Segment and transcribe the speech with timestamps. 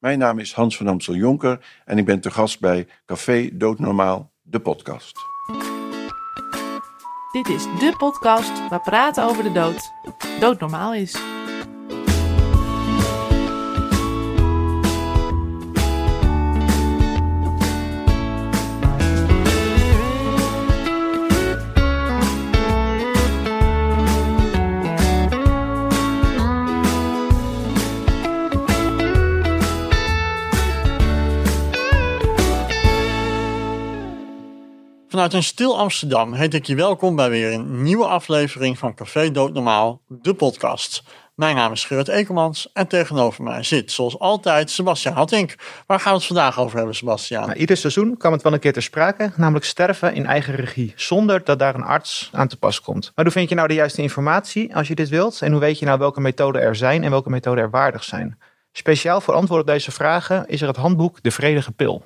[0.00, 4.32] Mijn naam is Hans van Amstel Jonker en ik ben te gast bij Café Doodnormaal,
[4.42, 5.18] de podcast.
[7.32, 9.92] Dit is de podcast waar praten over de dood
[10.40, 11.39] doodnormaal is.
[35.20, 39.30] Vanuit een stil Amsterdam heet ik je welkom bij weer een nieuwe aflevering van Café
[39.30, 41.02] Doodnormaal, de podcast.
[41.34, 45.54] Mijn naam is Gerrit Ekelmans en tegenover mij zit, zoals altijd, Sebastian Hattink.
[45.86, 47.46] Waar gaan we het vandaag over hebben, Sebastian?
[47.46, 50.92] Nou, ieder seizoen kwam het wel een keer ter sprake, namelijk sterven in eigen regie,
[50.96, 53.12] zonder dat daar een arts aan te pas komt.
[53.14, 55.42] Maar hoe vind je nou de juiste informatie als je dit wilt?
[55.42, 58.38] En hoe weet je nou welke methoden er zijn en welke methoden er waardig zijn?
[58.72, 62.04] Speciaal voor antwoord op deze vragen is er het handboek De Vredige Pil.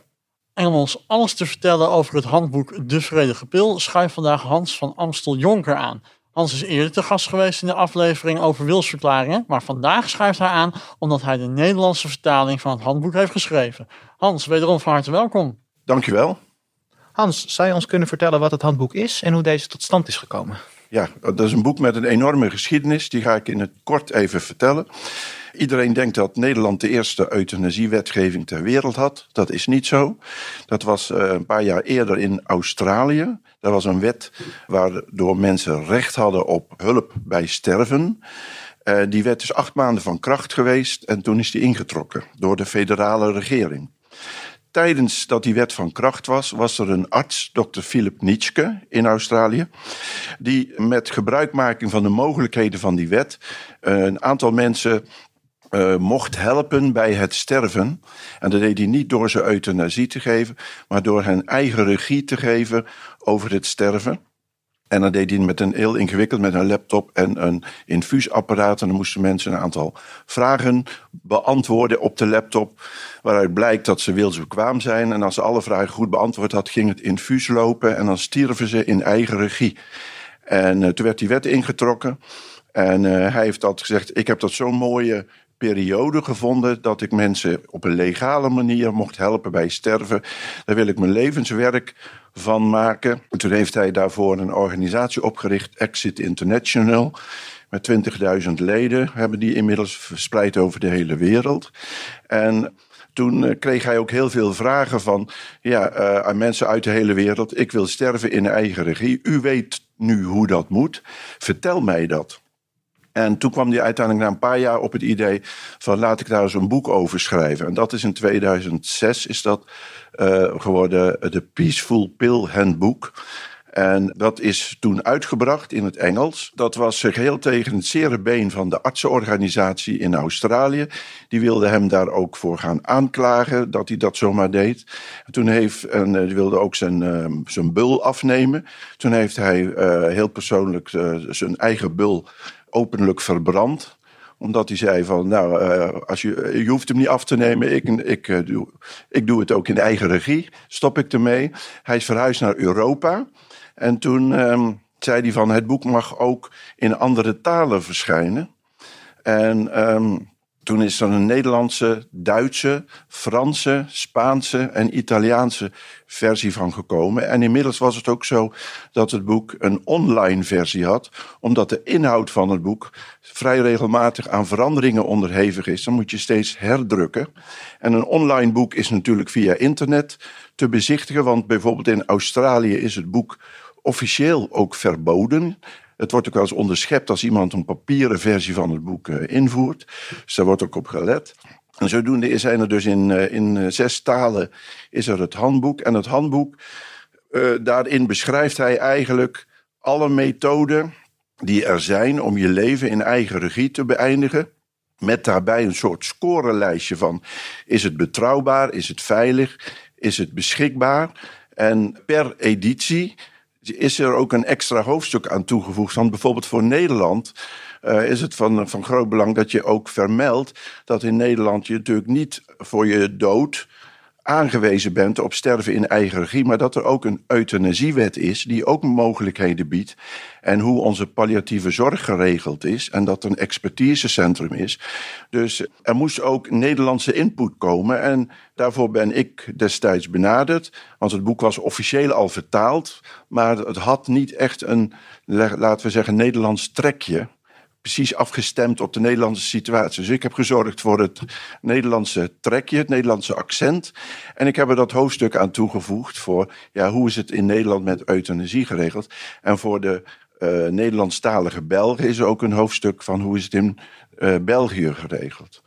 [0.54, 4.78] En om ons alles te vertellen over het handboek De Vredige Pil, schuift vandaag Hans
[4.78, 6.02] van Amstel Jonker aan.
[6.32, 10.48] Hans is eerder te gast geweest in de aflevering over wilsverklaringen, maar vandaag schuift hij
[10.48, 13.88] aan omdat hij de Nederlandse vertaling van het handboek heeft geschreven.
[14.16, 15.58] Hans, wederom van harte welkom.
[15.84, 16.38] Dankjewel.
[17.12, 20.08] Hans, zou je ons kunnen vertellen wat het handboek is en hoe deze tot stand
[20.08, 20.56] is gekomen?
[20.88, 23.08] Ja, dat is een boek met een enorme geschiedenis.
[23.08, 24.86] Die ga ik in het kort even vertellen.
[25.56, 29.26] Iedereen denkt dat Nederland de eerste euthanasiewetgeving ter wereld had.
[29.32, 30.18] Dat is niet zo.
[30.66, 33.38] Dat was eh, een paar jaar eerder in Australië.
[33.60, 34.32] Dat was een wet
[34.66, 38.20] waardoor mensen recht hadden op hulp bij sterven.
[38.84, 42.56] Uh, die wet is acht maanden van kracht geweest en toen is die ingetrokken door
[42.56, 43.90] de federale regering.
[44.70, 49.06] Tijdens dat die wet van kracht was, was er een arts, dokter Philip Nitschke in
[49.06, 49.68] Australië,
[50.38, 53.38] die met gebruikmaking van de mogelijkheden van die wet
[53.80, 55.04] uh, een aantal mensen
[55.74, 58.02] uh, mocht helpen bij het sterven.
[58.40, 60.56] En dat deed hij niet door ze euthanasie te geven,
[60.88, 62.86] maar door hen eigen regie te geven
[63.18, 64.20] over het sterven.
[64.88, 68.80] En dat deed hij met een heel ingewikkeld, met een laptop en een infuusapparaat.
[68.80, 69.94] En dan moesten mensen een aantal
[70.26, 72.88] vragen beantwoorden op de laptop.
[73.22, 75.12] Waaruit blijkt dat ze wilsbekwaam zijn.
[75.12, 77.96] En als ze alle vragen goed beantwoord had, ging het infuus lopen.
[77.96, 79.76] En dan stierven ze in eigen regie.
[80.44, 82.18] En uh, toen werd die wet ingetrokken.
[82.72, 85.26] En uh, hij heeft dat gezegd, ik heb dat zo'n mooie
[85.58, 90.22] periode gevonden dat ik mensen op een legale manier mocht helpen bij sterven.
[90.64, 91.94] Daar wil ik mijn levenswerk
[92.32, 93.22] van maken.
[93.30, 97.12] En toen heeft hij daarvoor een organisatie opgericht, Exit International.
[97.70, 97.90] Met
[98.46, 101.70] 20.000 leden hebben die inmiddels verspreid over de hele wereld.
[102.26, 102.74] En
[103.12, 105.28] toen kreeg hij ook heel veel vragen van
[105.60, 107.58] ja, uh, aan mensen uit de hele wereld.
[107.58, 109.20] Ik wil sterven in eigen regie.
[109.22, 111.02] U weet nu hoe dat moet.
[111.38, 112.42] Vertel mij dat.
[113.14, 115.40] En toen kwam hij uiteindelijk na een paar jaar op het idee
[115.78, 117.66] van laat ik daar eens een boek over schrijven.
[117.66, 119.64] En dat is in 2006 is dat
[120.14, 123.12] uh, geworden de Peaceful Pill Handbook.
[123.70, 126.52] En dat is toen uitgebracht in het Engels.
[126.54, 130.86] Dat was geheel tegen het zere been van de artsenorganisatie in Australië.
[131.28, 134.86] Die wilde hem daar ook voor gaan aanklagen dat hij dat zomaar deed.
[135.26, 138.64] En toen heeft, en uh, die wilde ook zijn, zijn bul afnemen.
[138.96, 139.72] Toen heeft hij
[140.08, 140.88] heel persoonlijk
[141.28, 142.28] zijn eigen bul
[142.74, 143.98] openlijk verbrand
[144.38, 147.74] omdat hij zei van, nou, uh, als je, je hoeft hem niet af te nemen.
[147.74, 148.68] Ik, ik, uh, doe,
[149.08, 150.48] ik doe het ook in eigen regie.
[150.68, 151.50] Stop ik ermee.
[151.82, 153.26] Hij is verhuisd naar Europa.
[153.74, 158.50] En toen um, zei hij van, het boek mag ook in andere talen verschijnen.
[159.22, 160.28] En um,
[160.64, 165.72] toen is er een Nederlandse, Duitse, Franse, Spaanse en Italiaanse
[166.06, 167.28] versie van gekomen.
[167.28, 168.52] En inmiddels was het ook zo
[168.92, 171.10] dat het boek een online versie had,
[171.40, 175.84] omdat de inhoud van het boek vrij regelmatig aan veranderingen onderhevig is.
[175.84, 177.28] Dan moet je steeds herdrukken.
[177.78, 180.16] En een online boek is natuurlijk via internet
[180.54, 183.38] te bezichtigen, want bijvoorbeeld in Australië is het boek
[183.82, 185.58] officieel ook verboden.
[185.96, 189.16] Het wordt ook wel eens onderschept als iemand een papieren versie van het boek uh,
[189.26, 189.86] invoert.
[190.24, 191.34] Dus daar wordt ook op gelet.
[191.78, 194.50] En zodoende zijn er dus in, uh, in zes talen
[194.90, 195.80] is er het handboek.
[195.80, 196.58] En het handboek,
[197.62, 199.46] daarin beschrijft hij eigenlijk
[199.78, 200.94] alle methoden
[201.36, 204.48] die er zijn om je leven in eigen regie te beëindigen.
[204.98, 207.22] Met daarbij een soort scorelijstje van:
[207.66, 211.10] is het betrouwbaar, is het veilig, is het beschikbaar?
[211.54, 213.14] En per editie
[213.70, 215.94] is er ook een extra hoofdstuk aan toegevoegd.
[215.94, 217.32] Want bijvoorbeeld voor Nederland
[217.82, 221.72] uh, is het van, van groot belang dat je ook vermeldt dat in Nederland je
[221.72, 223.66] natuurlijk niet voor je dood
[224.26, 228.66] aangewezen bent op sterven in eigen regie, maar dat er ook een euthanasiewet is die
[228.66, 229.96] ook mogelijkheden biedt.
[230.40, 234.80] En hoe onze palliatieve zorg geregeld is en dat er een expertisecentrum is.
[235.30, 240.72] Dus er moest ook Nederlandse input komen en daarvoor ben ik destijds benaderd.
[240.98, 244.92] Want het boek was officieel al vertaald, maar het had niet echt een,
[245.24, 247.28] laten we zeggen, Nederlands trekje
[247.84, 250.00] precies afgestemd op de Nederlandse situatie.
[250.00, 251.20] Dus ik heb gezorgd voor het
[251.60, 253.92] Nederlandse trekje, het Nederlandse accent.
[254.34, 257.84] En ik heb er dat hoofdstuk aan toegevoegd voor ja, hoe is het in Nederland
[257.84, 259.14] met euthanasie geregeld.
[259.42, 260.02] En voor de
[260.38, 263.78] uh, Nederlandstalige Belgen is er ook een hoofdstuk van hoe is het in
[264.18, 265.62] uh, België geregeld.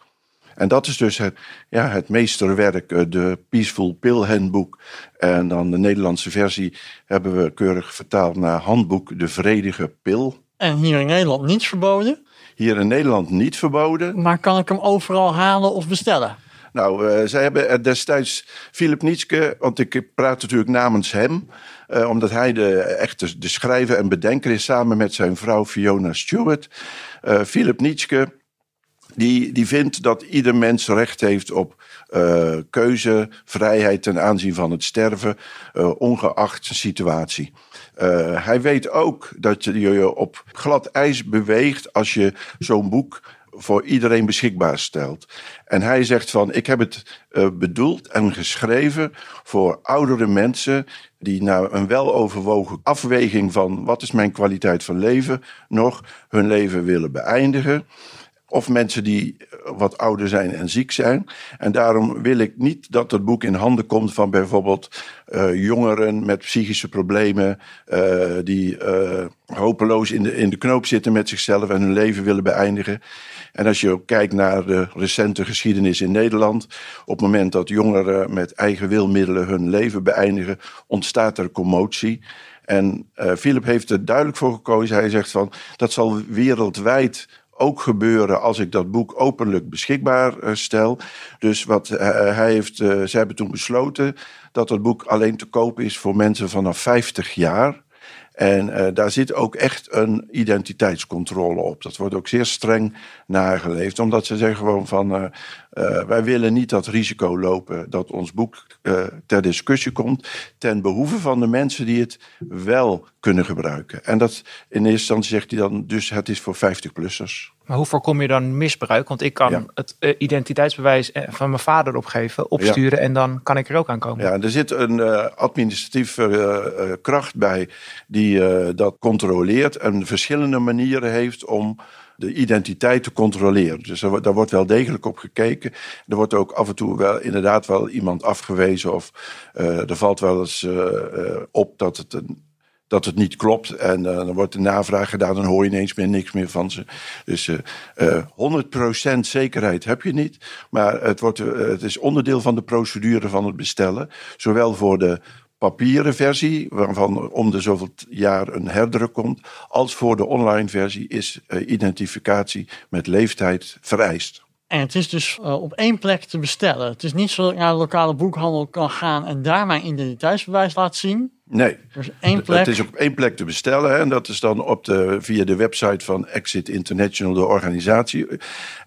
[0.55, 1.37] En dat is dus het,
[1.69, 4.79] ja, het meesterwerk, uh, de Peaceful Pill Handboek.
[5.17, 6.73] En dan de Nederlandse versie
[7.05, 10.45] hebben we keurig vertaald naar Handboek de Vredige Pil.
[10.57, 12.25] En hier in Nederland niets verboden.
[12.55, 14.21] Hier in Nederland niet verboden.
[14.21, 16.35] Maar kan ik hem overal halen of bestellen?
[16.73, 21.49] Nou, uh, zij hebben er destijds Philip Nietzsche, want ik praat natuurlijk namens hem,
[21.87, 26.13] uh, omdat hij de echte de schrijver en bedenker is samen met zijn vrouw Fiona
[26.13, 26.69] Stewart.
[27.23, 28.33] Uh, Philip Nietzsche,
[29.17, 31.83] die, die vindt dat ieder mens recht heeft op
[32.69, 35.37] keuze, vrijheid ten aanzien van het sterven,
[35.97, 37.53] ongeacht de situatie.
[38.01, 43.21] Uh, hij weet ook dat je je op glad ijs beweegt als je zo'n boek
[43.51, 45.27] voor iedereen beschikbaar stelt.
[45.65, 47.03] En hij zegt van, ik heb het
[47.53, 49.11] bedoeld en geschreven
[49.43, 50.85] voor oudere mensen
[51.19, 56.83] die na een weloverwogen afweging van wat is mijn kwaliteit van leven nog hun leven
[56.83, 57.87] willen beëindigen.
[58.49, 59.37] Of mensen die
[59.77, 61.25] wat ouder zijn en ziek zijn.
[61.57, 66.25] En daarom wil ik niet dat het boek in handen komt van bijvoorbeeld uh, jongeren
[66.25, 67.59] met psychische problemen.
[67.87, 68.77] Uh, die
[69.45, 73.01] hopeloos in de, in de knoop zitten met zichzelf en hun leven willen beëindigen.
[73.51, 76.67] En als je ook kijkt naar de recente geschiedenis in Nederland.
[77.05, 82.21] Op het moment dat jongeren met eigen wilmiddelen hun leven beëindigen, ontstaat er commotie.
[82.65, 84.95] En Philip heeft er duidelijk voor gekozen.
[84.95, 90.53] Hij zegt van dat zal wereldwijd ook gebeuren als ik dat boek openlijk beschikbaar uh,
[90.53, 90.97] stel.
[91.39, 91.99] Dus wat uh,
[92.35, 94.15] hij heeft, uh, ze hebben toen besloten
[94.51, 97.85] dat het boek alleen te koop is voor mensen vanaf 50 jaar.
[98.33, 101.81] En daar zit ook echt een identiteitscontrole op.
[101.81, 105.31] Dat wordt ook zeer streng nageleefd, omdat ze zeggen gewoon van
[106.07, 108.65] wij willen niet dat risico lopen dat ons boek
[109.25, 110.27] ter discussie komt
[110.57, 112.19] ten behoeve van de mensen die het
[112.49, 114.05] wel kunnen gebruiken.
[114.05, 117.55] En dat in eerste instantie zegt hij dan dus het is voor 50-plussers.
[117.65, 119.07] Maar hoe voorkom je dan misbruik?
[119.07, 119.63] Want ik kan ja.
[119.73, 123.03] het uh, identiteitsbewijs van mijn vader opgeven, opsturen ja.
[123.03, 124.25] en dan kan ik er ook aan komen.
[124.25, 126.23] Ja, er zit een uh, administratieve
[126.79, 127.69] uh, kracht bij
[128.07, 131.77] die dat controleert en verschillende manieren heeft om
[132.17, 133.79] de identiteit te controleren.
[133.79, 135.71] Dus daar wordt wel degelijk op gekeken.
[136.07, 139.11] Er wordt ook af en toe wel inderdaad wel iemand afgewezen of
[139.53, 140.67] er valt wel eens
[141.51, 142.45] op dat het een
[142.87, 143.69] dat het niet klopt.
[143.69, 146.85] En dan wordt de navraag gedaan, dan hoor je ineens meer niks meer van ze.
[147.25, 147.57] Dus uh,
[147.95, 150.37] uh, 100% zekerheid heb je niet.
[150.69, 154.09] Maar het, wordt, het is onderdeel van de procedure van het bestellen.
[154.37, 155.19] Zowel voor de
[155.57, 161.07] papieren versie, waarvan om de zoveel jaar een herdruk komt, als voor de online versie
[161.07, 164.45] is identificatie met leeftijd vereist.
[164.67, 166.87] En het is dus uh, op één plek te bestellen.
[166.89, 169.85] Het is niet zo dat ik naar de lokale boekhandel kan gaan en daar mijn
[169.85, 171.31] identiteitsbewijs laat zien.
[171.43, 172.59] Nee, dus één plek.
[172.59, 173.91] het is op één plek te bestellen.
[173.91, 173.97] Hè?
[173.97, 178.27] En dat is dan op de, via de website van Exit International, de organisatie.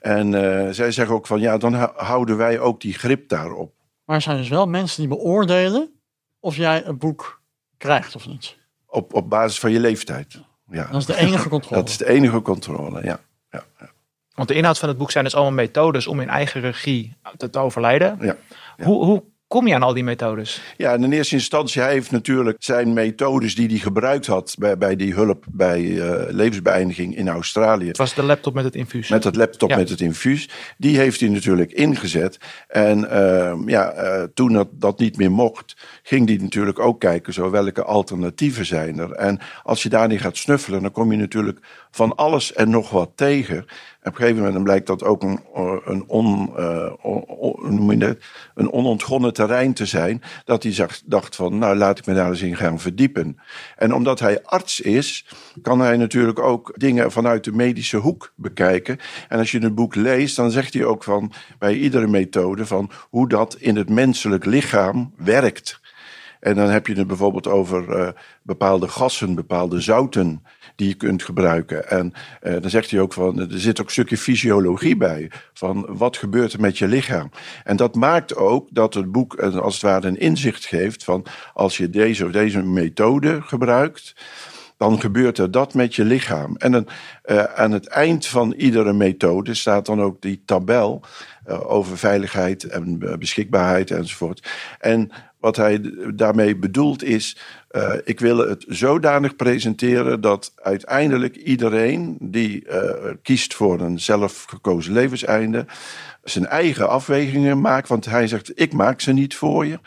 [0.01, 3.73] En uh, zij zeggen ook van ja, dan houden wij ook die grip daarop.
[4.05, 6.00] Maar er zijn dus wel mensen die beoordelen
[6.41, 7.41] of jij een boek
[7.77, 8.57] krijgt of niet.
[8.87, 10.41] Op, op basis van je leeftijd.
[10.71, 10.85] Ja.
[10.91, 11.81] Dat is de enige controle.
[11.81, 13.21] Dat is de enige controle, ja.
[13.51, 13.91] ja, ja.
[14.35, 17.51] Want de inhoud van het boek zijn dus allemaal methodes om in eigen regie te,
[17.51, 18.19] te overlijden.
[18.21, 18.37] Ja,
[18.77, 18.85] ja.
[18.85, 20.63] Hoe, hoe kom je aan al die methodes?
[20.77, 24.97] Ja, in eerste instantie, hij heeft natuurlijk zijn methodes die hij gebruikt had bij, bij
[24.97, 27.87] die hulp bij uh, levensbeëindiging in Australië.
[27.87, 29.09] Het was de laptop met het infuus.
[29.09, 29.77] Met het laptop ja.
[29.77, 30.49] met het infuus.
[30.79, 32.39] Die heeft hij natuurlijk ingezet.
[32.69, 37.33] En uh, ja, uh, toen dat, dat niet meer mocht, ging hij natuurlijk ook kijken
[37.33, 39.13] zo welke alternatieven zijn er.
[39.13, 41.59] En als je daarin gaat snuffelen, dan kom je natuurlijk
[41.91, 43.67] van alles en nog wat tegen.
[44.03, 45.41] Op een gegeven moment blijkt dat ook een,
[45.85, 48.17] een, on, uh, on, dat?
[48.55, 50.23] een onontgonnen terrein te zijn.
[50.45, 53.39] Dat hij zag, dacht van, nou laat ik me daar eens in gaan verdiepen.
[53.77, 55.27] En omdat hij arts is,
[55.63, 58.99] kan hij natuurlijk ook dingen vanuit de medische hoek bekijken.
[59.29, 62.91] En als je het boek leest, dan zegt hij ook van bij iedere methode van
[63.11, 65.81] hoe dat in het menselijk lichaam werkt.
[66.41, 68.09] En dan heb je het bijvoorbeeld over uh,
[68.43, 70.43] bepaalde gassen, bepaalde zouten
[70.77, 71.89] die je kunt gebruiken.
[71.89, 75.31] En uh, dan zegt hij ook van, er zit ook een stukje fysiologie bij.
[75.53, 77.31] Van wat gebeurt er met je lichaam?
[77.65, 81.77] En dat maakt ook dat het boek als het ware een inzicht geeft van als
[81.77, 84.15] je deze of deze methode gebruikt,
[84.77, 86.57] dan gebeurt er dat met je lichaam.
[86.57, 86.87] En
[87.27, 91.03] uh, aan het eind van iedere methode staat dan ook die tabel
[91.49, 94.49] uh, over veiligheid en beschikbaarheid enzovoort.
[94.79, 95.81] En wat hij
[96.15, 97.37] daarmee bedoelt is,
[97.71, 102.67] uh, ik wil het zodanig presenteren dat uiteindelijk iedereen die
[103.23, 105.67] kiest voor een zelfgekozen levenseinde,
[106.23, 107.89] zijn eigen afwegingen maakt.
[107.89, 109.79] Want hij zegt, ik maak ze niet voor je.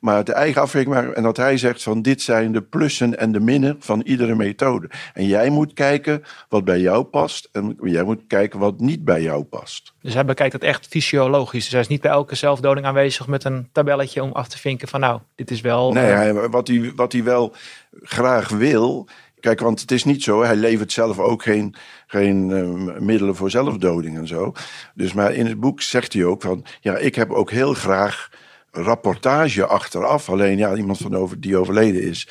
[0.00, 1.14] Maar de eigen afweging maken.
[1.14, 4.90] En dat hij zegt van dit zijn de plussen en de minnen van iedere methode.
[5.14, 7.48] En jij moet kijken wat bij jou past.
[7.52, 9.92] En jij moet kijken wat niet bij jou past.
[10.02, 11.64] Dus hij bekijkt het echt fysiologisch.
[11.64, 14.88] Dus hij is niet bij elke zelfdoding aanwezig met een tabelletje om af te vinken
[14.88, 15.92] van nou, dit is wel...
[15.92, 17.54] Nee, hij, wat, hij, wat hij wel
[18.02, 19.08] graag wil...
[19.48, 20.42] Kijk, want het is niet zo.
[20.42, 21.74] Hij levert zelf ook geen,
[22.06, 24.52] geen uh, middelen voor zelfdoding en zo.
[24.94, 26.64] Dus maar in het boek zegt hij ook van...
[26.80, 28.30] Ja, ik heb ook heel graag
[28.70, 30.28] rapportage achteraf.
[30.28, 32.28] Alleen ja, iemand van over, die overleden is,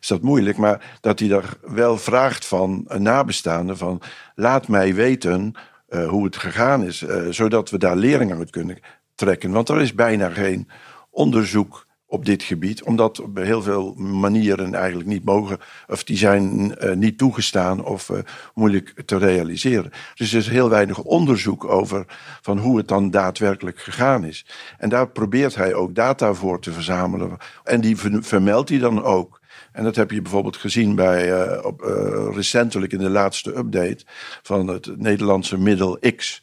[0.00, 0.56] is dat moeilijk.
[0.56, 4.02] Maar dat hij daar wel vraagt van een nabestaande van
[4.34, 5.52] laat mij weten
[5.88, 7.02] uh, hoe het gegaan is.
[7.02, 8.78] Uh, zodat we daar lering uit kunnen
[9.14, 9.50] trekken.
[9.50, 10.68] Want er is bijna geen
[11.10, 16.74] onderzoek op dit gebied, omdat op heel veel manieren eigenlijk niet mogen, of die zijn
[16.80, 18.18] uh, niet toegestaan of uh,
[18.54, 19.90] moeilijk te realiseren.
[20.14, 22.04] Dus er is heel weinig onderzoek over
[22.40, 24.46] van hoe het dan daadwerkelijk gegaan is.
[24.78, 27.36] En daar probeert hij ook data voor te verzamelen.
[27.64, 29.40] En die vermeldt hij dan ook.
[29.72, 31.80] En dat heb je bijvoorbeeld gezien bij, uh, op,
[32.34, 34.04] recentelijk in de laatste update
[34.42, 36.42] van het Nederlandse middel X.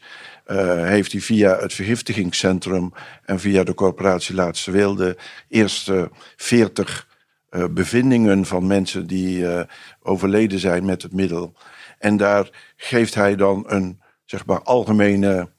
[0.52, 2.94] Uh, heeft hij via het vergiftigingscentrum
[3.26, 7.08] en via de corporatie Laatste Wil de eerste 40
[7.50, 9.62] uh, bevindingen van mensen die uh,
[10.02, 11.54] overleden zijn met het middel.
[12.00, 15.50] En daar geeft hij dan een zeg maar, algemene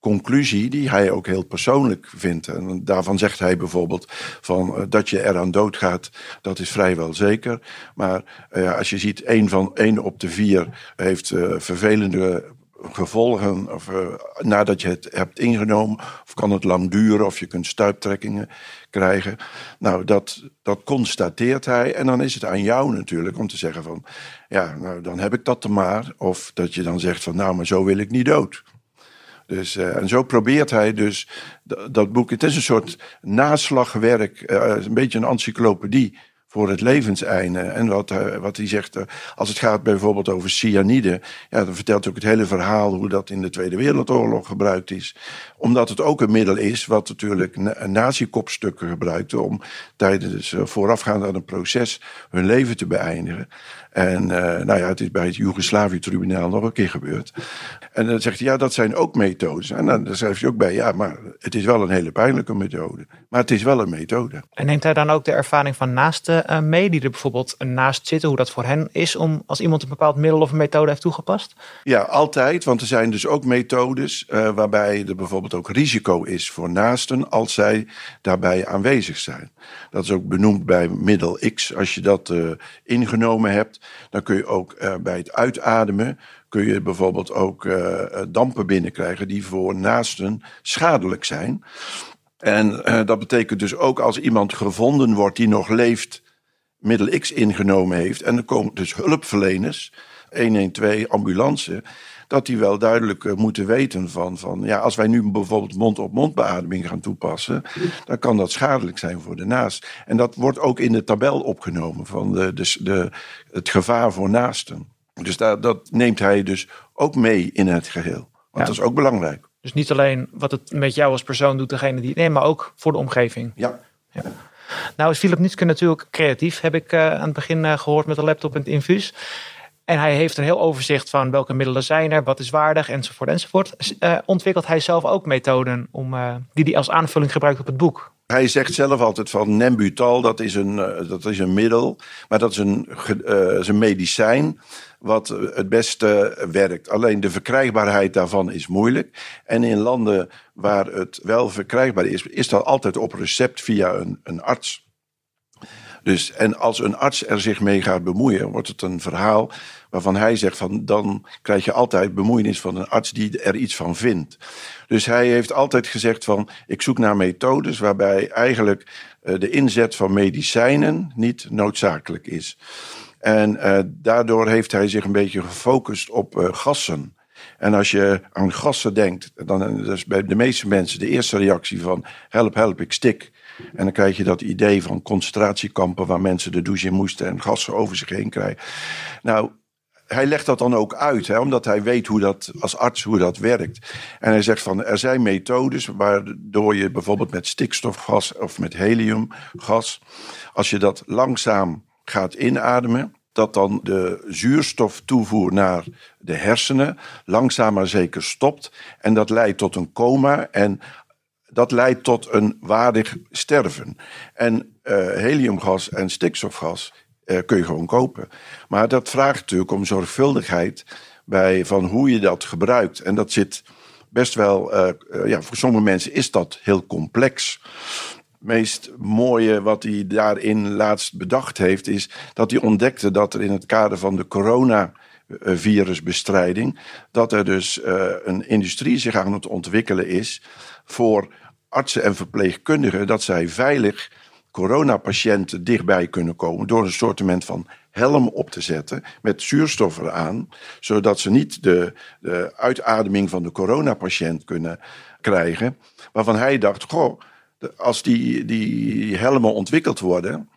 [0.00, 2.48] conclusie die hij ook heel persoonlijk vindt.
[2.48, 4.06] En daarvan zegt hij bijvoorbeeld
[4.40, 6.10] van dat je eraan doodgaat,
[6.40, 7.60] dat is vrijwel zeker.
[7.94, 12.44] Maar als je ziet, één van één op de vier heeft vervelende
[12.92, 15.98] gevolgen of, uh, nadat je het hebt ingenomen.
[15.98, 18.48] Of kan het lang duren of je kunt stuiptrekkingen
[18.90, 19.36] krijgen.
[19.78, 21.94] Nou, dat, dat constateert hij.
[21.94, 24.04] En dan is het aan jou natuurlijk om te zeggen van...
[24.48, 26.12] ja, nou, dan heb ik dat te maar.
[26.16, 28.62] Of dat je dan zegt van nou, maar zo wil ik niet dood.
[29.46, 31.28] Dus, uh, en zo probeert hij dus
[31.90, 32.30] dat boek...
[32.30, 36.18] Het is een soort naslagwerk, uh, een beetje een encyclopedie
[36.54, 37.60] voor het levenseinde.
[37.60, 39.02] En wat, uh, wat hij zegt, uh,
[39.34, 41.20] als het gaat bijvoorbeeld over cyanide,
[41.50, 44.90] ja, dan vertelt hij ook het hele verhaal hoe dat in de Tweede Wereldoorlog gebruikt
[44.90, 45.16] is.
[45.56, 49.60] Omdat het ook een middel is wat natuurlijk na nazi-kopstukken gebruikte om
[49.96, 53.48] tijdens uh, voorafgaand aan een proces hun leven te beëindigen.
[53.94, 57.32] En nou ja, het is bij het Joegoslavië-tribunaal nog een keer gebeurd.
[57.92, 59.70] En dan zegt hij, ja, dat zijn ook methodes.
[59.70, 63.06] En dan, schrijft hij ook bij, ja, maar het is wel een hele pijnlijke methode.
[63.28, 64.42] Maar het is wel een methode.
[64.52, 68.06] En neemt hij dan ook de ervaring van naasten uh, mee, die er bijvoorbeeld naast
[68.06, 70.88] zitten, hoe dat voor hen is om als iemand een bepaald middel of een methode
[70.88, 71.54] heeft toegepast?
[71.82, 76.50] Ja, altijd, want er zijn dus ook methodes uh, waarbij er bijvoorbeeld ook risico is
[76.50, 77.86] voor naasten als zij
[78.20, 79.50] daarbij aanwezig zijn.
[79.90, 81.74] Dat is ook benoemd bij middel X.
[81.74, 82.50] Als je dat uh,
[82.84, 83.80] ingenomen hebt,
[84.10, 87.68] dan kun je ook bij het uitademen kun je bijvoorbeeld ook
[88.28, 91.64] dampen binnenkrijgen die voor naasten schadelijk zijn.
[92.38, 96.22] En dat betekent dus ook als iemand gevonden wordt die nog leeft,
[96.78, 98.22] middel X ingenomen heeft.
[98.22, 99.92] En er komen dus hulpverleners,
[100.30, 101.82] 112, ambulance.
[102.26, 106.34] Dat die wel duidelijk uh, moeten weten van, van, ja, als wij nu bijvoorbeeld mond-op-mond
[106.34, 107.62] beademing gaan toepassen,
[108.04, 109.86] dan kan dat schadelijk zijn voor de naast.
[110.06, 113.10] En dat wordt ook in de tabel opgenomen van de, de, de,
[113.50, 114.88] het gevaar voor naasten.
[115.22, 118.28] Dus daar, dat neemt hij dus ook mee in het geheel.
[118.32, 118.64] Want ja.
[118.64, 119.46] dat is ook belangrijk.
[119.60, 122.14] Dus niet alleen wat het met jou als persoon doet, degene die.
[122.14, 123.52] Nee, maar ook voor de omgeving.
[123.54, 123.80] Ja.
[124.10, 124.22] ja.
[124.96, 128.16] Nou is Philip Nutske natuurlijk creatief, heb ik uh, aan het begin uh, gehoord met
[128.16, 129.14] de laptop en het infuus.
[129.84, 133.30] En hij heeft een heel overzicht van welke middelen zijn er, wat is waardig, enzovoort,
[133.30, 133.94] enzovoort.
[134.00, 136.14] Uh, ontwikkelt hij zelf ook methoden om,
[136.52, 138.12] die hij als aanvulling gebruikt op het boek?
[138.26, 140.76] Hij zegt zelf altijd van Nembutal, dat is een,
[141.08, 141.96] dat is een middel,
[142.28, 142.88] maar dat is een,
[143.60, 144.60] is medicijn
[145.04, 146.90] wat het beste werkt.
[146.90, 149.40] Alleen de verkrijgbaarheid daarvan is moeilijk.
[149.44, 154.20] En in landen waar het wel verkrijgbaar is, is dat altijd op recept via een,
[154.22, 154.83] een arts.
[156.04, 159.50] Dus, en als een arts er zich mee gaat bemoeien, wordt het een verhaal
[159.90, 163.76] waarvan hij zegt van dan krijg je altijd bemoeienis van een arts die er iets
[163.76, 164.38] van vindt.
[164.86, 168.86] Dus hij heeft altijd gezegd van ik zoek naar methodes waarbij eigenlijk
[169.22, 172.58] eh, de inzet van medicijnen niet noodzakelijk is.
[173.18, 177.16] En uh, daardoor heeft hij zich een beetje gefocust op uh, gassen.
[177.58, 181.80] En als je aan gassen denkt, dan is bij de meeste mensen de eerste reactie
[181.80, 183.32] van help, help, ik stik.
[183.58, 187.40] En dan krijg je dat idee van concentratiekampen waar mensen de douche in moesten en
[187.40, 188.62] gassen over zich heen krijgen.
[189.22, 189.50] Nou,
[190.06, 193.18] hij legt dat dan ook uit, hè, omdat hij weet hoe dat als arts hoe
[193.18, 193.94] dat werkt.
[194.20, 200.00] En hij zegt van er zijn methodes waardoor je bijvoorbeeld met stikstofgas of met heliumgas,
[200.52, 205.84] als je dat langzaam gaat inademen, dat dan de zuurstoftoevoer naar
[206.18, 208.72] de hersenen langzaam maar zeker stopt.
[208.98, 210.80] En dat leidt tot een coma en
[211.54, 213.96] dat leidt tot een waardig sterven.
[214.34, 216.92] En uh, heliumgas en stikstofgas
[217.26, 218.28] uh, kun je gewoon kopen.
[218.68, 220.84] Maar dat vraagt natuurlijk om zorgvuldigheid
[221.24, 223.00] bij van hoe je dat gebruikt.
[223.00, 223.62] En dat zit
[224.08, 224.88] best wel, uh,
[225.26, 227.62] ja, voor sommige mensen is dat heel complex
[228.38, 233.52] meest mooie wat hij daarin laatst bedacht heeft, is dat hij ontdekte dat er in
[233.52, 236.80] het kader van de coronavirusbestrijding,
[237.10, 237.80] dat er dus
[238.24, 240.42] een industrie zich aan het ontwikkelen is
[240.84, 241.28] voor
[241.74, 244.10] artsen en verpleegkundigen, dat zij veilig
[244.50, 250.48] coronapatiënten dichtbij kunnen komen door een soortement van helm op te zetten met zuurstof eraan,
[250.80, 254.80] zodat ze niet de, de uitademing van de coronapatiënt kunnen
[255.20, 255.78] krijgen,
[256.12, 257.20] waarvan hij dacht, goh,
[257.76, 260.48] als die, die helmen ontwikkeld worden.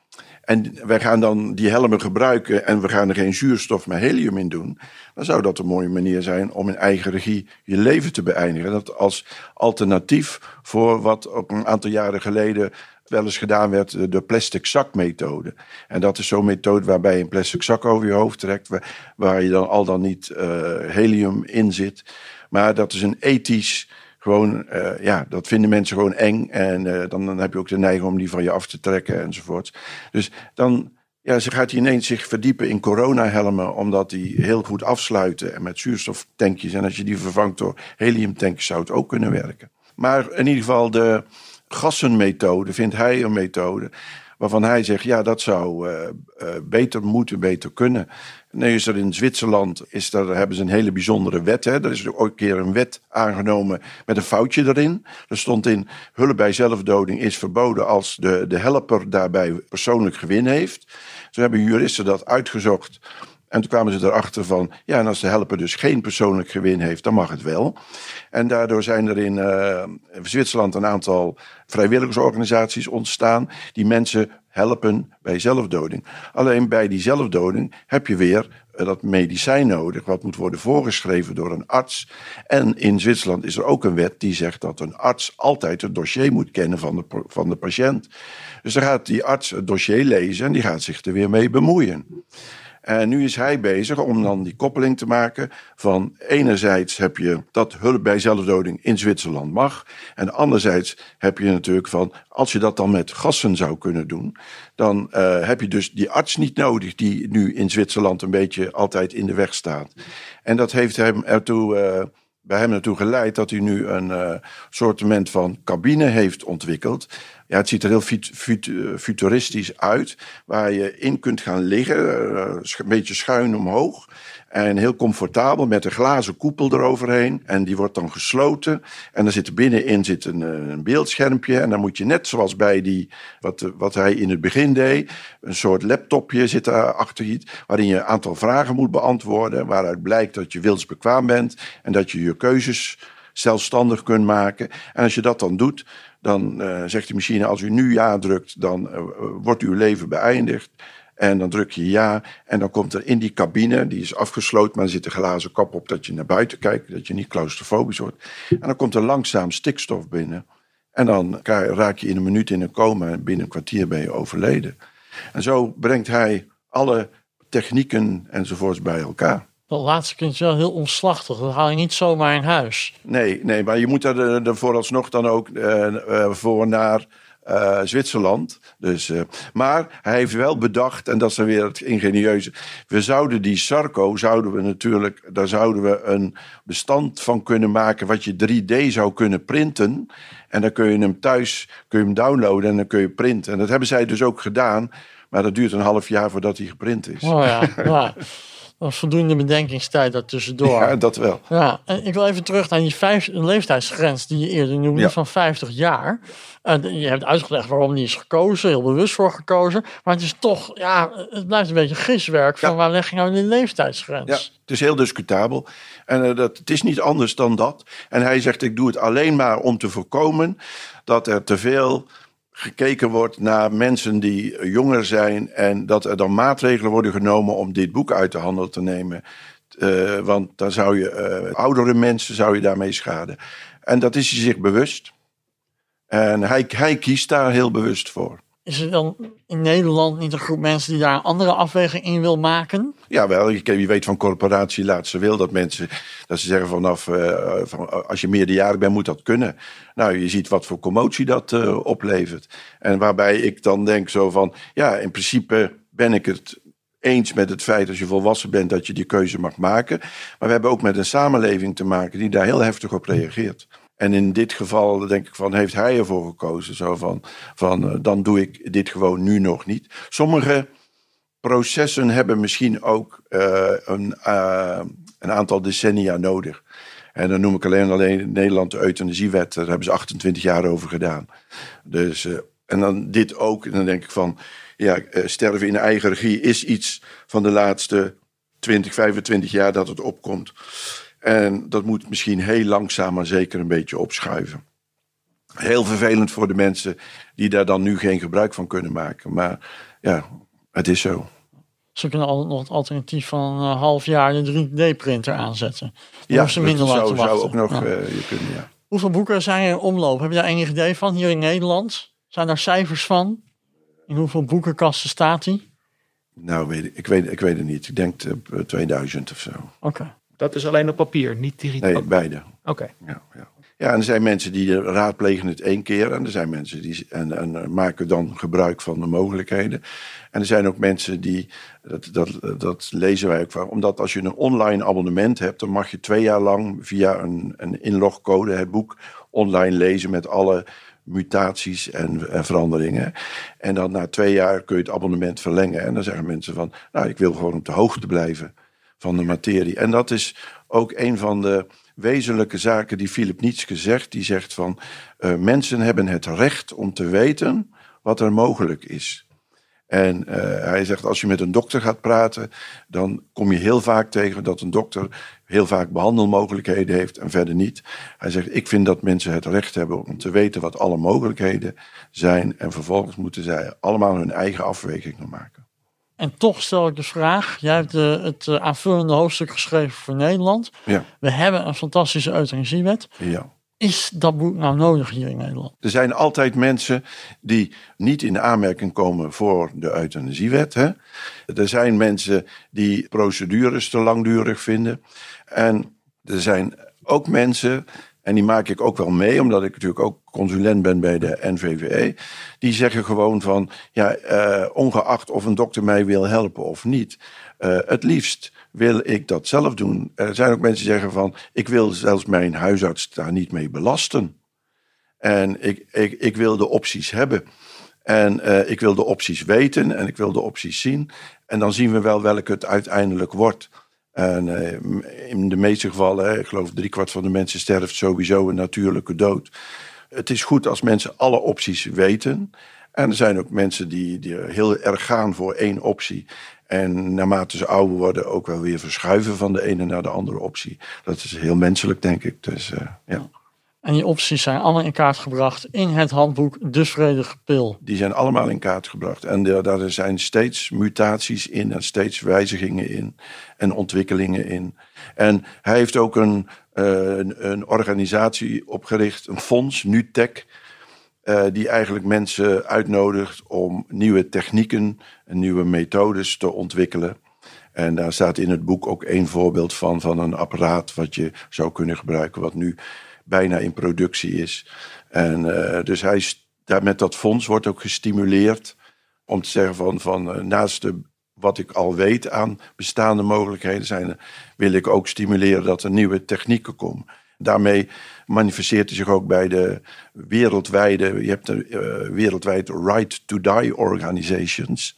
[0.47, 4.37] En wij gaan dan die helmen gebruiken en we gaan er geen zuurstof maar helium
[4.37, 4.79] in doen.
[5.15, 8.71] Dan zou dat een mooie manier zijn om in eigen regie je leven te beëindigen.
[8.71, 12.71] Dat als alternatief voor wat ook een aantal jaren geleden
[13.05, 15.53] wel eens gedaan werd, de plastic zakmethode.
[15.87, 18.69] En dat is zo'n methode waarbij je een plastic zak over je hoofd trekt,
[19.15, 20.39] waar, je dan al dan niet uh,
[20.79, 22.03] helium in zit.
[22.49, 23.89] Maar dat is een ethisch
[24.27, 26.47] gewoon, uh, ja, dat vinden mensen gewoon eng.
[26.49, 28.79] En uh, dan, dan heb je ook de neiging om die van je af te
[28.79, 29.73] trekken enzovoort.
[30.11, 30.91] Dus dan
[31.21, 35.79] ja, ze gaat ineens zich verdiepen in coronahelmen, omdat die heel goed afsluiten en met
[35.79, 36.73] zuurstoftankjes.
[36.73, 39.71] En als je die vervangt door heliumtankjes, zou het ook kunnen werken.
[39.95, 41.23] Maar in ieder geval, de
[41.67, 43.91] gassenmethode vindt hij een methode
[44.37, 46.07] waarvan hij zegt, ja, dat zou uh,
[46.63, 48.07] beter moeten, beter kunnen.
[48.57, 51.63] Nu is in Zwitserland, is er, hebben ze een hele bijzondere wet.
[51.63, 51.83] Hè.
[51.83, 55.05] Er is ooit een keer een wet aangenomen met een foutje erin.
[55.27, 60.47] Er stond in, hulp bij zelfdoding is verboden als de, de helper daarbij persoonlijk gewin
[60.47, 60.87] heeft.
[61.31, 62.99] Zo hebben juristen dat uitgezocht.
[63.47, 66.79] En toen kwamen ze erachter van, ja, en als de helper dus geen persoonlijk gewin
[66.79, 67.77] heeft, dan mag het wel.
[68.31, 69.83] En daardoor zijn er in uh,
[70.21, 76.03] Zwitserland een aantal vrijwilligersorganisaties ontstaan die mensen helpen bij zelfdoding.
[76.33, 81.35] Alleen bij die zelfdoding heb je weer uh, dat medicijn nodig, wat moet worden voorgeschreven
[81.35, 82.09] door een arts.
[82.47, 85.95] En in Zwitserland is er ook een wet die zegt dat een arts altijd het
[85.95, 88.07] dossier moet kennen van de, van de patiënt.
[88.61, 91.49] Dus dan gaat die arts het dossier lezen en die gaat zich er weer mee
[91.49, 92.05] bemoeien.
[92.87, 97.43] En nu is hij bezig om dan die koppeling te maken van enerzijds heb je
[97.51, 99.85] dat hulp bij zelfdoding in Zwitserland mag.
[100.15, 104.35] En anderzijds heb je natuurlijk van, als je dat dan met gassen zou kunnen doen,
[104.75, 108.71] dan uh, heb je dus die arts niet nodig die nu in Zwitserland een beetje
[108.71, 109.93] altijd in de weg staat.
[110.43, 111.75] En dat heeft hem ertoe...
[111.75, 112.03] Uh,
[112.47, 114.31] bij hem naartoe geleid dat hij nu een uh,
[114.69, 117.07] soortement van cabine heeft ontwikkeld.
[117.47, 122.55] Ja, het ziet er heel fut futuristisch uit, waar je in kunt gaan liggen, uh,
[122.77, 124.07] een beetje schuin omhoog.
[124.47, 127.43] En heel comfortabel met een glazen koepel eroverheen.
[127.45, 128.83] En die wordt dan gesloten.
[129.13, 131.59] En dan zit er binnenin zit een, een beeldschermpje.
[131.59, 135.11] En dan moet je net zoals bij die, wat, wat hij in het begin deed,
[135.41, 139.65] een soort laptopje zit daar achter iets, waarin je een aantal vragen moet beantwoorden.
[139.65, 142.97] Waaruit blijkt dat je wilsbekwaam bent en dat je je keuzes
[143.33, 144.69] zelfstandig kunt maken.
[144.93, 145.85] En als je dat dan doet,
[146.27, 148.99] dan uh, zegt de machine: als u nu ja drukt, dan uh,
[149.41, 150.69] wordt uw leven beëindigd.
[151.15, 152.23] En dan druk je ja.
[152.45, 155.51] En dan komt er in die cabine, die is afgesloten, maar er zit een glazen
[155.51, 158.23] kap op dat je naar buiten kijkt, dat je niet claustrofobisch wordt.
[158.49, 160.45] En dan komt er langzaam stikstof binnen.
[160.91, 164.01] En dan raak je in een minuut in een coma en binnen een kwartier ben
[164.01, 164.77] je overleden.
[165.33, 167.09] En zo brengt hij alle
[167.49, 169.46] technieken enzovoorts bij elkaar.
[169.67, 171.37] Dat laatste klinkt wel heel omslachtig.
[171.37, 172.93] Dat haal je niet zomaar in huis.
[173.01, 177.05] Nee, nee maar je moet er, er vooralsnog dan ook uh, voor naar
[177.47, 178.59] eh, Zwitserland.
[178.77, 179.21] Dus, eh,
[179.53, 182.53] maar hij heeft wel bedacht, en dat is dan weer het ingenieuze.
[182.87, 188.07] We zouden die Sarco, zouden we natuurlijk, daar zouden we een bestand van kunnen maken.
[188.07, 190.07] wat je 3D zou kunnen printen.
[190.49, 193.53] En dan kun je hem thuis kun je hem downloaden en dan kun je printen.
[193.53, 194.91] En dat hebben zij dus ook gedaan.
[195.29, 197.23] Maar dat duurt een half jaar voordat hij geprint is.
[197.23, 198.13] Oh ja, ja.
[198.79, 200.81] Is voldoende bedenkingstijd daartussendoor.
[200.81, 201.39] Ja, dat wel.
[201.49, 205.09] Ja, en ik wil even terug naar die vijf, leeftijdsgrens die je eerder noemde Ja.
[205.09, 206.19] van 50 jaar.
[206.61, 209.85] En je hebt uitgelegd waarom die is gekozen, heel bewust voor gekozen.
[210.03, 212.75] Maar het is toch, ja, het blijft een beetje giswerk van Ja.
[212.75, 214.29] waar leg je nou die leeftijdsgrens?
[214.29, 215.67] Ja, het is heel discutabel.
[216.05, 217.83] En eh, dat, het is niet anders dan dat.
[218.09, 220.57] En hij zegt, ik doe het alleen maar om te voorkomen
[221.03, 222.05] dat er te veel
[222.59, 225.51] gekeken wordt naar mensen die jonger zijn.
[225.51, 229.23] En dat er dan maatregelen worden genomen om dit boek uit de handel te nemen.
[229.79, 233.37] Eh, want dan zou je eh, oudere mensen zou je daarmee schaden.
[233.81, 235.13] En dat is hij zich bewust.
[236.07, 238.39] En hij, hij kiest daar heel bewust voor.
[238.67, 242.21] Is er dan in Nederland niet een groep mensen die daar een andere afweging in
[242.21, 242.95] wil maken?
[243.07, 245.89] Jawel, je, je weet van corporatie laatste wil dat mensen
[246.25, 249.55] dat ze zeggen vanaf eh, van, als je meerderjarig bent moet dat kunnen.
[249.95, 252.49] Nou, je ziet wat voor commotie dat eh, oplevert.
[252.79, 256.59] En waarbij ik dan denk zo van ja, in principe ben ik het
[256.99, 259.99] eens met het feit als je volwassen bent dat je die keuze mag maken.
[259.99, 263.67] Maar we hebben ook met een samenleving te maken die daar heel heftig op reageert.
[263.97, 266.75] En in dit geval denk ik van, heeft hij ervoor gekozen?
[266.75, 267.23] Zo van,
[267.55, 269.87] van eh, dan doe ik dit gewoon nu nog niet.
[270.09, 270.67] Sommige
[271.39, 274.81] processen hebben misschien ook eh, een, eh,
[275.19, 276.63] een aantal decennia nodig.
[277.13, 279.53] En dan noem ik alleen, alleen Nederland de euthanasiewet.
[279.53, 281.27] Daar hebben ze 28 jaar over gedaan.
[281.83, 282.27] Dus,
[282.65, 283.65] en dan dit ook.
[283.65, 284.37] En dan denk ik van,
[284.75, 288.15] ja, sterven in eigen regie is iets van de laatste
[288.59, 290.53] 20, 25 jaar dat het opkomt.
[291.19, 294.63] En dat moet misschien heel langzaam, maar zeker een beetje opschuiven.
[295.53, 296.97] Heel vervelend voor de mensen
[297.35, 299.33] die daar dan nu geen gebruik van kunnen maken.
[299.33, 299.59] Maar
[300.01, 300.25] ja,
[300.71, 301.29] het is zo.
[301.93, 305.93] Ze kunnen altijd nog het alternatief van een half jaar de 3D-printer aanzetten.
[306.27, 307.83] Dan Ja, ze minder dat zou, ook nog Ja.
[307.85, 308.69] eh, je kunnen, ja.
[308.87, 310.19] Hoeveel boeken zijn er in omloop?
[310.19, 312.13] Heb je daar enig idee van hier in Nederland?
[312.27, 313.41] Zijn daar cijfers van?
[314.07, 315.71] In hoeveel boekenkasten staat die?
[316.33, 317.87] Nou, weet ik, ik, weet, ik weet het niet.
[317.87, 319.51] Ik denk eh, 2000 of zo.
[319.79, 320.15] Oké.
[320.37, 321.91] Dat is alleen op papier, niet digitaal.
[321.91, 322.41] Nee, beide.
[322.63, 322.89] Oké.
[323.05, 323.47] Ja, ja.
[323.77, 326.11] ja, en er zijn mensen die raadplegen het één keer.
[326.11, 329.81] En er zijn mensen die en, en maken dan gebruik van de mogelijkheden.
[330.31, 331.49] En er zijn ook mensen die,
[331.81, 335.69] dat, dat, dat lezen wij ook van, omdat als je een online abonnement hebt, dan
[335.69, 338.97] mag je twee jaar lang via een, een inlogcode het boek
[339.29, 340.65] online lezen met alle
[341.03, 343.13] mutaties en, en veranderingen.
[343.57, 345.81] En dan na twee jaar kun je het abonnement verlengen.
[345.81, 348.53] En dan zeggen mensen van, nou, ik wil gewoon op de hoogte blijven
[348.97, 349.75] van de materie.
[349.75, 350.35] En dat is
[350.67, 354.11] ook een van de wezenlijke zaken die Philip Nietzsche zegt.
[354.11, 354.79] Die zegt van,
[355.17, 359.27] eh, mensen hebben het recht om te weten wat er mogelijk is.
[359.87, 362.51] En eh, hij zegt, als je met een dokter gaat praten,
[362.87, 365.07] dan kom je heel vaak tegen dat een dokter
[365.45, 367.83] heel vaak behandelmogelijkheden heeft en verder niet.
[368.17, 371.75] Hij zegt, ik vind dat mensen het recht hebben om te weten wat alle mogelijkheden
[372.11, 372.59] zijn.
[372.59, 375.66] En vervolgens moeten zij allemaal hun eigen afwegingen maken.
[376.17, 380.15] En toch stel ik de vraag, jij hebt de, het eh, aanvullende hoofdstuk geschreven voor
[380.15, 380.71] Nederland.
[380.85, 383.07] Ja, We hebben een fantastische euthanasiewet.
[383.17, 383.55] ja.
[383.77, 385.73] Is dat boek nou nodig hier in Nederland?
[385.79, 387.03] Er zijn altijd mensen
[387.41, 390.73] die niet in aanmerking komen voor de euthanasiewet.
[390.73, 390.89] Hè?
[391.45, 395.03] Er zijn mensen die procedures te langdurig vinden.
[395.45, 397.85] En er zijn ook mensen,
[398.21, 401.37] en die maak ik ook wel mee, omdat ik natuurlijk ook consulent ben bij de
[401.41, 402.15] NVVE.
[402.59, 407.17] Die zeggen gewoon van, ja, eh, ongeacht of een dokter mij wil helpen of niet.
[407.57, 410.11] eh, het liefst wil ik dat zelf doen.
[410.15, 413.69] Er zijn ook mensen die zeggen van, ik wil zelfs mijn huisarts daar niet mee
[413.69, 414.35] belasten.
[415.17, 417.43] En ik, ik, ik wil de opties hebben.
[418.03, 421.09] En eh, ik wil de opties weten en ik wil de opties zien.
[421.45, 423.69] En dan zien we wel welke het uiteindelijk wordt.
[424.11, 424.47] En
[425.29, 429.49] in de meeste gevallen, ik geloof driekwart van de mensen sterft sowieso een natuurlijke dood.
[430.09, 432.51] Het is goed als mensen alle opties weten.
[432.91, 436.25] En er zijn ook mensen die, die heel erg gaan voor één optie.
[436.65, 440.39] En naarmate ze ouder worden ook wel weer verschuiven van de ene naar de andere
[440.39, 440.77] optie.
[441.03, 442.43] Dat is heel menselijk, denk ik.
[442.43, 443.29] Dus eh, ja.
[443.81, 447.77] En die opties zijn allemaal in kaart gebracht in het handboek De Vredige Pil.
[447.79, 449.25] Die zijn allemaal in kaart gebracht.
[449.25, 453.15] En daar daar zijn steeds mutaties in en steeds wijzigingen in
[453.57, 454.75] en ontwikkelingen in.
[455.15, 460.45] En hij heeft ook een, een, een organisatie opgericht, een fonds, NUTEC,
[461.21, 467.17] eh, die eigenlijk mensen uitnodigt om nieuwe technieken en nieuwe methodes te ontwikkelen.
[467.71, 471.31] En daar staat in het boek ook één voorbeeld van, van een apparaat wat je
[471.49, 472.75] zou kunnen gebruiken, wat nu
[473.23, 474.71] bijna in productie is.
[475.09, 476.23] En eh, dus hij
[476.65, 478.75] daar met dat fonds wordt ook gestimuleerd
[479.25, 481.01] om te zeggen van, van naast de,
[481.39, 484.17] wat ik al weet aan bestaande mogelijkheden zijn,
[484.57, 487.05] wil ik ook stimuleren dat er nieuwe technieken komen.
[487.37, 487.87] Daarmee
[488.25, 493.77] manifesteert hij zich ook bij de wereldwijde, je hebt de uh, wereldwijd Right to Die
[493.77, 494.95] organizations.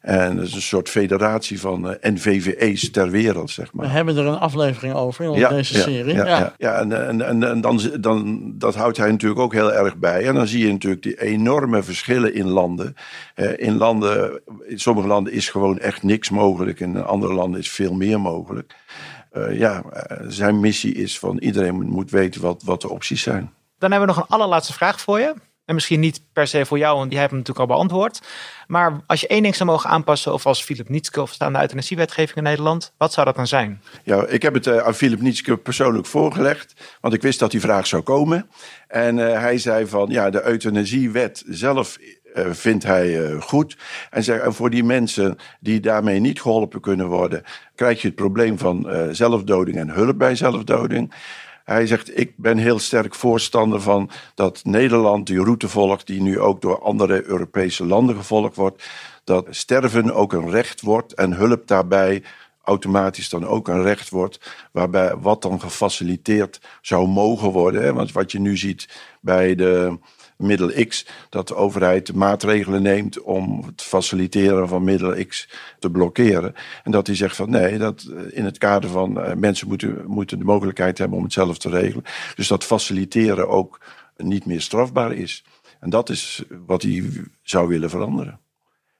[0.00, 3.86] En dat is een soort federatie van uh, NVVE's ter wereld, zeg maar.
[3.86, 6.14] We hebben er een aflevering over in ja, deze ja, serie.
[6.14, 6.54] Ja, ja.
[6.58, 6.74] ja.
[6.74, 10.26] en, en, en, en, dan, dan, dat houdt hij natuurlijk ook heel erg bij.
[10.26, 12.96] En dan zie je natuurlijk die enorme verschillen in landen.
[13.36, 16.80] Uh, in landen, in sommige landen is gewoon echt niks mogelijk.
[16.80, 18.74] In andere landen is veel meer mogelijk.
[19.32, 19.82] Uh, ja,
[20.28, 23.52] zijn missie is van iedereen moet weten wat, wat de opties zijn.
[23.78, 25.34] Dan hebben we nog een allerlaatste vraag voor je.
[25.68, 28.20] En misschien niet per se voor jou, want die hebt hem natuurlijk al beantwoord.
[28.66, 31.60] Maar als je één ding zou mogen aanpassen, of als Philip Nietske of staan de
[31.60, 33.82] euthanasiewetgeving in Nederland, wat zou dat dan zijn?
[34.04, 37.60] Ja, ik heb het uh, aan Philip Nietske persoonlijk voorgelegd, want ik wist dat die
[37.60, 38.50] vraag zou komen.
[38.86, 41.98] En uh, hij zei van, ja, de euthanasiewet zelf
[42.34, 43.76] uh, vindt hij goed.
[44.10, 47.42] En, zeg, en voor die mensen die daarmee niet geholpen kunnen worden,
[47.74, 51.14] krijg je het probleem van zelfdoding en hulp bij zelfdoding.
[51.68, 56.40] Hij zegt, ik ben heel sterk voorstander van dat Nederland die route volgt, die nu
[56.40, 58.84] ook door andere Europese landen gevolgd wordt,
[59.24, 62.22] dat sterven ook een recht wordt en hulp daarbij
[62.62, 64.40] automatisch dan ook een recht wordt,
[64.72, 67.94] waarbij wat dan gefaciliteerd zou mogen worden.
[67.94, 68.88] Want wat je nu ziet
[69.20, 69.98] bij de
[70.38, 75.48] middel X, dat de overheid maatregelen neemt om het faciliteren van middel X
[75.78, 76.54] te blokkeren.
[76.84, 80.04] En dat hij zegt van nee, dat eh, in het kader van uh, mensen moeten,
[80.06, 82.04] moeten de mogelijkheid hebben om het zelf te regelen.
[82.34, 83.80] Dus dat faciliteren ook
[84.16, 85.44] niet meer strafbaar is.
[85.80, 87.10] En dat is wat hij
[87.42, 88.40] zou willen veranderen.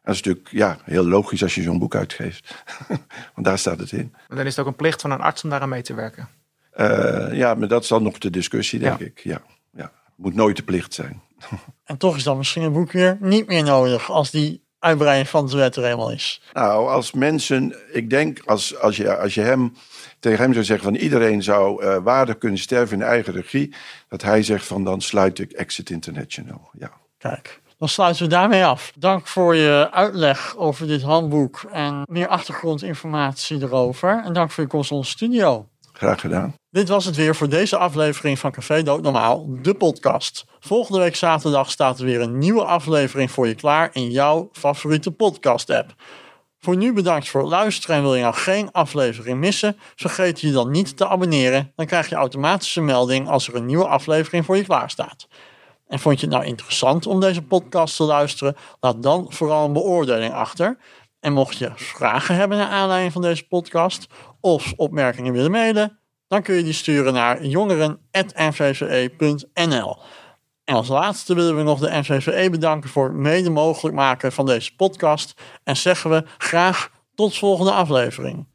[0.02, 2.64] Dat is natuurlijk ja, heel logisch als je zo'n boek uitgeeft.
[3.34, 4.14] Want daar staat het in.
[4.28, 6.28] Dan is het ook een plicht van een arts om daaraan mee te werken.
[6.76, 9.04] Uh, ja, maar dat is dan nog de discussie, denk ja.
[9.04, 9.18] ik.
[9.18, 9.92] Ja, ja.
[10.16, 11.22] Moet nooit de plicht zijn.
[11.84, 15.46] En toch is dan misschien een boek weer niet meer nodig als die uitbreiding van
[15.46, 16.42] de wet er eenmaal is.
[16.52, 19.76] Nou, als mensen, ik denk als, als, je, als je hem
[20.20, 23.74] tegen hem zou zeggen van iedereen zou uh, waardig kunnen sterven in eigen regie,
[24.08, 26.68] dat hij zegt van dan sluit ik Exit International.
[26.78, 26.90] Ja.
[27.18, 27.60] Kijk.
[27.78, 28.92] Dan sluiten we daarmee af.
[28.96, 34.22] Dank voor je uitleg over dit handboek en meer achtergrondinformatie erover.
[34.24, 35.68] En dank voor je komst in onze studio.
[35.98, 36.54] Graag gedaan.
[36.70, 40.44] Dit was het weer voor deze aflevering van Café Dood Normaal, de podcast.
[40.60, 45.10] Volgende week zaterdag staat er weer een nieuwe aflevering voor je klaar in jouw favoriete
[45.10, 45.94] podcast-app.
[46.58, 50.52] Voor nu bedankt voor het luisteren en wil je nou geen aflevering missen, vergeet je
[50.52, 51.72] dan niet te abonneren.
[51.76, 55.28] Dan krijg je automatisch een melding als er een nieuwe aflevering voor je klaar staat.
[55.88, 58.56] En vond je het nou interessant om deze podcast te luisteren?
[58.80, 60.78] Laat dan vooral een beoordeling achter.
[61.20, 64.06] En mocht je vragen hebben naar aanleiding van deze podcast
[64.40, 65.98] of opmerkingen willen mailen,
[66.28, 69.98] dan kun je die sturen naar jongeren.nvve.nl.
[70.64, 74.46] En als laatste willen we nog de NVVE bedanken voor het mede mogelijk maken van
[74.46, 75.40] deze podcast.
[75.64, 78.46] En zeggen we graag tot volgende aflevering.